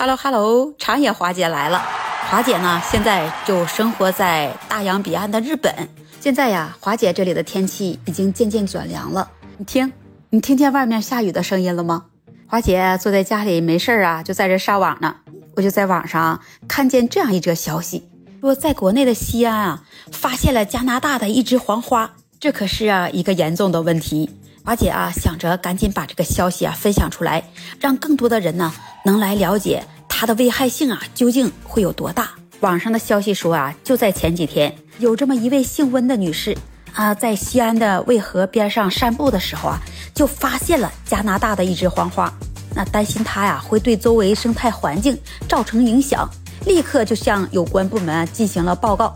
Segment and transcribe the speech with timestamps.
[0.00, 1.82] Hello Hello，长野华姐来了。
[2.30, 5.74] 华姐呢，现在就生活在大洋彼岸的日本。
[6.20, 9.28] 现在呀，华姐这里的天气已经渐渐转凉了。
[9.56, 9.92] 你听，
[10.30, 12.04] 你听见外面下雨的声音了吗？
[12.46, 15.16] 华姐坐在家里没事儿啊，就在这上网呢。
[15.56, 18.08] 我就在网上看见这样一则消息，
[18.40, 22.08] 说在国内的西安啊，发现了加拿大的一枝黄花，
[22.38, 24.30] 这可是啊一个严重的问题。
[24.68, 27.42] 华姐啊，想着赶紧把这个消息啊分享出来，
[27.80, 28.70] 让更多的人呢
[29.02, 32.32] 能来了解它的危害性啊究竟会有多大。
[32.60, 36.54] 网上的消息说啊，就在前几天，有这么一位姓温的女士
[36.92, 39.80] 啊，在西安的渭河边上散步的时候啊，
[40.12, 42.30] 就发现了加拿大的一枝黄花。
[42.74, 46.28] 那担心它呀会对周围生态环境造成影响，
[46.66, 49.14] 立刻就向有关部门进行了报告。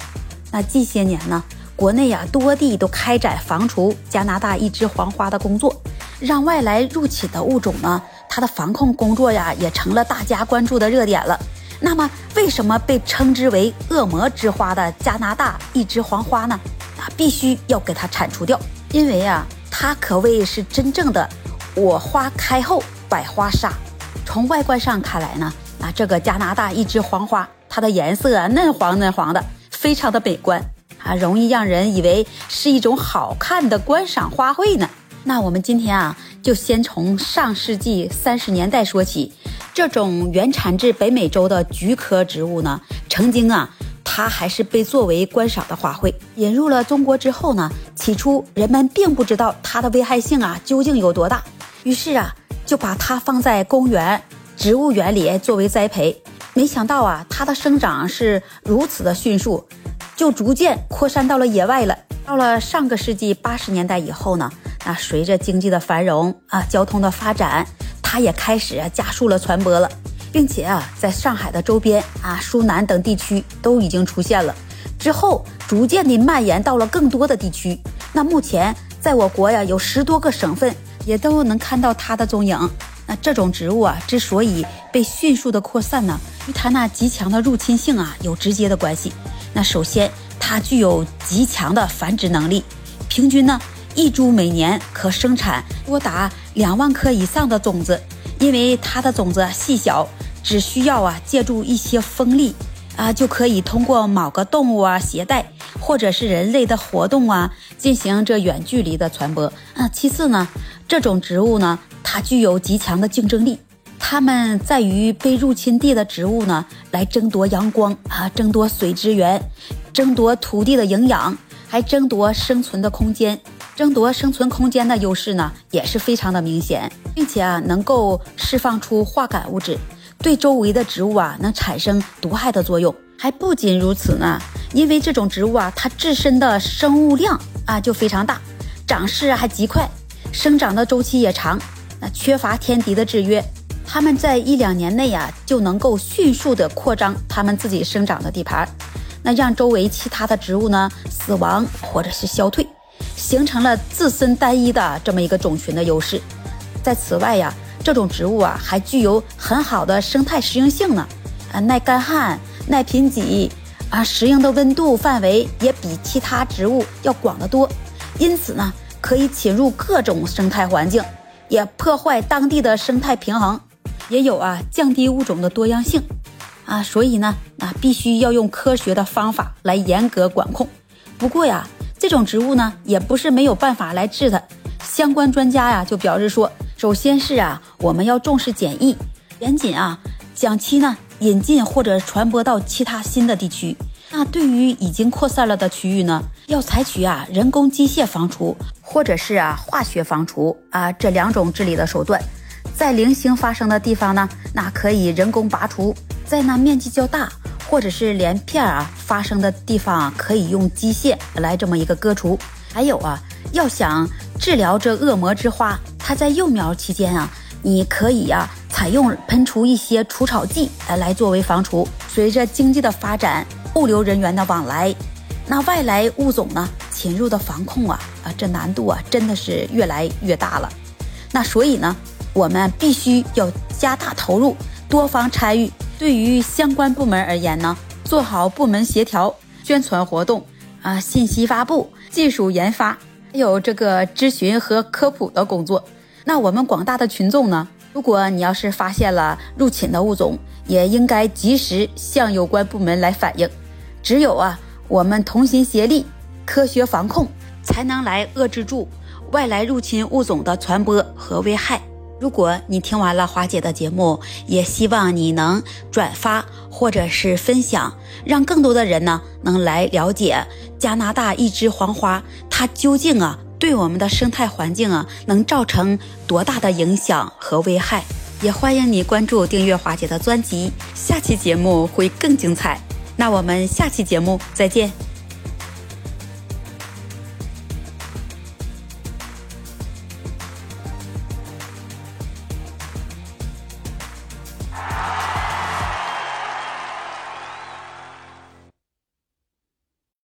[0.51, 1.45] 那近些年呢？
[1.75, 5.75] 国内呀，多地都开展防除加拿大一枝黄花的工作，
[6.21, 11.39] 让外来入侵的物种呢，它的防控工作呀，也成了大家关注的热点了。
[11.81, 16.59] 那么，为什么被称之为“恶魔之花”的加拿大一枝黄花呢？
[16.97, 18.57] 啊，必须要给它铲除掉，
[18.93, 21.29] 因为啊，它可谓是真正的
[21.75, 23.73] “我花开后百花杀”。
[24.25, 30.63] 从外观上看来呢，啊，这个加拿大一枝黄花，它的颜色嫩黄嫩黄的，非常的美观。
[31.05, 34.89] 啊，容易让人以为是一种好看的观赏花卉呢。
[35.25, 39.33] 那我们今天啊，就先从上世纪三十年代说起。
[39.73, 43.71] 这种原产自北美洲的菊科植物呢，曾经啊，
[44.05, 46.13] 它还是被作为观赏的花卉。
[46.35, 51.43] 引入了中国之后呢，起初人们并不知道它的危害性啊究竟有多大，
[51.85, 52.35] 于是啊，
[52.67, 54.21] 就把它放在公园、
[54.57, 56.21] 植物园里作为栽培。
[56.53, 59.65] 没想到啊，它的生长是如此的迅速。
[60.17, 61.97] 就逐渐扩散到了野外了。
[62.25, 64.51] 到了上个世纪八十年代以后呢，
[64.85, 67.67] 那随着经济的繁荣啊，交通的发展，
[68.01, 69.91] 它也开始啊加速了传播了，
[70.33, 74.55] 并且啊，在上海的周边啊、苏南等地区都已经出现了。
[74.99, 77.77] 之后逐渐的蔓延到了更多的地区。
[78.13, 80.73] 那目前在我国呀，有十多个省份
[81.05, 82.57] 也都能看到它的踪影。
[83.05, 86.17] 那这种植物啊，之所以被迅速的扩散呢，
[86.47, 89.13] 与它那极强的入侵性啊有直接的关系。
[89.53, 92.65] 那首先，它具有极强的繁殖能力，
[93.09, 93.61] 平均呢，
[93.95, 98.01] 一株每年可生产多达两万颗以上的种子。
[98.41, 100.09] 因为它的种子细小，
[100.43, 102.53] 只需要啊借助一些风力
[102.97, 105.47] 啊，就可以通过某个动物啊携带，
[105.79, 109.45] 或者是人类的活动啊，进行这远距离的传播。
[109.75, 110.49] 啊，其次呢，
[110.89, 113.61] 这种植物呢，它具有极强的竞争力。
[114.13, 119.41] 它们在与被入侵地的植物呢来争夺阳光啊，争夺水资源，
[119.91, 121.35] 争夺土地的营养，
[121.67, 123.41] 还争夺生存的空间。
[123.75, 129.79] 争夺生存空间的优势呢也是非常的明显，并且啊能够释放出化感物质，
[130.19, 132.95] 对周围的植物啊能产生毒害的作用。
[133.19, 134.39] 还不仅如此呢，
[134.75, 138.39] 因为这种植物啊它自身的生物量啊就非常大，
[138.87, 139.89] 长势还极快，
[140.31, 141.59] 生长的周期也长，
[141.99, 143.43] 那缺乏天敌的制约。
[143.93, 148.67] 它们在一两年内呀，就能够迅速的扩张它们自己生长的地盘，
[149.23, 152.67] 那让周围其他的植物呢死亡或者是消退，
[153.15, 156.19] 形成了自身单一的这么一个种群的优势。
[156.83, 157.53] 在此外呀，
[157.85, 161.07] 这种植物啊还具有很好的生态适应性呢，
[161.53, 163.51] 啊耐干旱、耐贫瘠，
[163.91, 167.69] 啊适应的温度范围也比其他植物要广得多，
[168.19, 171.05] 因此呢可以侵入各种生态环境，
[171.51, 173.61] 也破坏当地的生态平衡。
[174.13, 175.99] 也有啊，降低物种的多样性，
[176.67, 180.69] 啊，所以呢，啊，必须要用科学的方法来严格管控。
[181.17, 181.67] 不过呀，
[181.99, 184.43] 这种植物呢，也不是没有办法来治它。
[184.85, 188.95] 相关专家呀，就表示说，首先是啊，我们要重视检疫，
[189.39, 189.99] 严谨啊，
[190.35, 193.75] 将其呢引进或者传播到其他新的地区。
[194.11, 202.23] 那对于已经扩散了的区域呢，要采取啊人工机械防除，或者是啊化学防除啊这两种治理的手段。
[202.83, 205.95] 在零星发生的地方呢，那可以人工拔除；
[206.27, 207.33] 在那面积较大
[207.71, 212.37] 或者是连片啊发生的地方，可以用机械来这么一个割除。
[212.75, 213.17] 还有啊，
[213.53, 214.05] 要想
[214.37, 217.31] 治疗这恶魔之花，它在幼苗期间啊，
[217.63, 221.87] 你可以呀采用喷除一些除草剂来作为防除。
[222.09, 223.47] 随着经济的发展，
[223.77, 224.93] 物流人员的往来，
[225.47, 230.69] 那外来物种呢侵入的防控啊啊，这难度啊真的是越来越大了。
[231.31, 231.95] 那所以呢。
[232.33, 234.57] 我们必须要加大投入，
[234.89, 235.71] 多方参与。
[235.99, 240.45] 对于相关部门而言呢，做好部门协调、宣传活动
[240.83, 242.99] 啊、信息发布、技术研发，
[243.33, 245.85] 还有这个咨询和科普的工作。
[246.25, 253.49] 那我们广大的群众呢，如果你要是发现了入侵的物种，也应该及时向有关部门来反映。
[254.03, 254.59] 只有啊，
[254.89, 256.05] 我们同心协力，
[256.45, 257.29] 科学防控，
[257.63, 258.89] 才能来遏制住
[259.31, 261.81] 外来入侵物种的传播和危害。
[262.23, 265.61] 如果你听完了华姐的节目，也希望你能
[265.91, 267.93] 转发或者是分享，
[268.25, 270.47] 让更多的人呢能来了解
[270.79, 275.99] 加拿大一枝黄花，它究竟啊对我们的生态环境啊能造成
[276.29, 278.05] 多大的影响和危害。
[278.41, 282.81] 也欢迎你关注订阅华姐的专辑，下期节目会更精彩。
[283.17, 285.12] 那我们下期节目再见。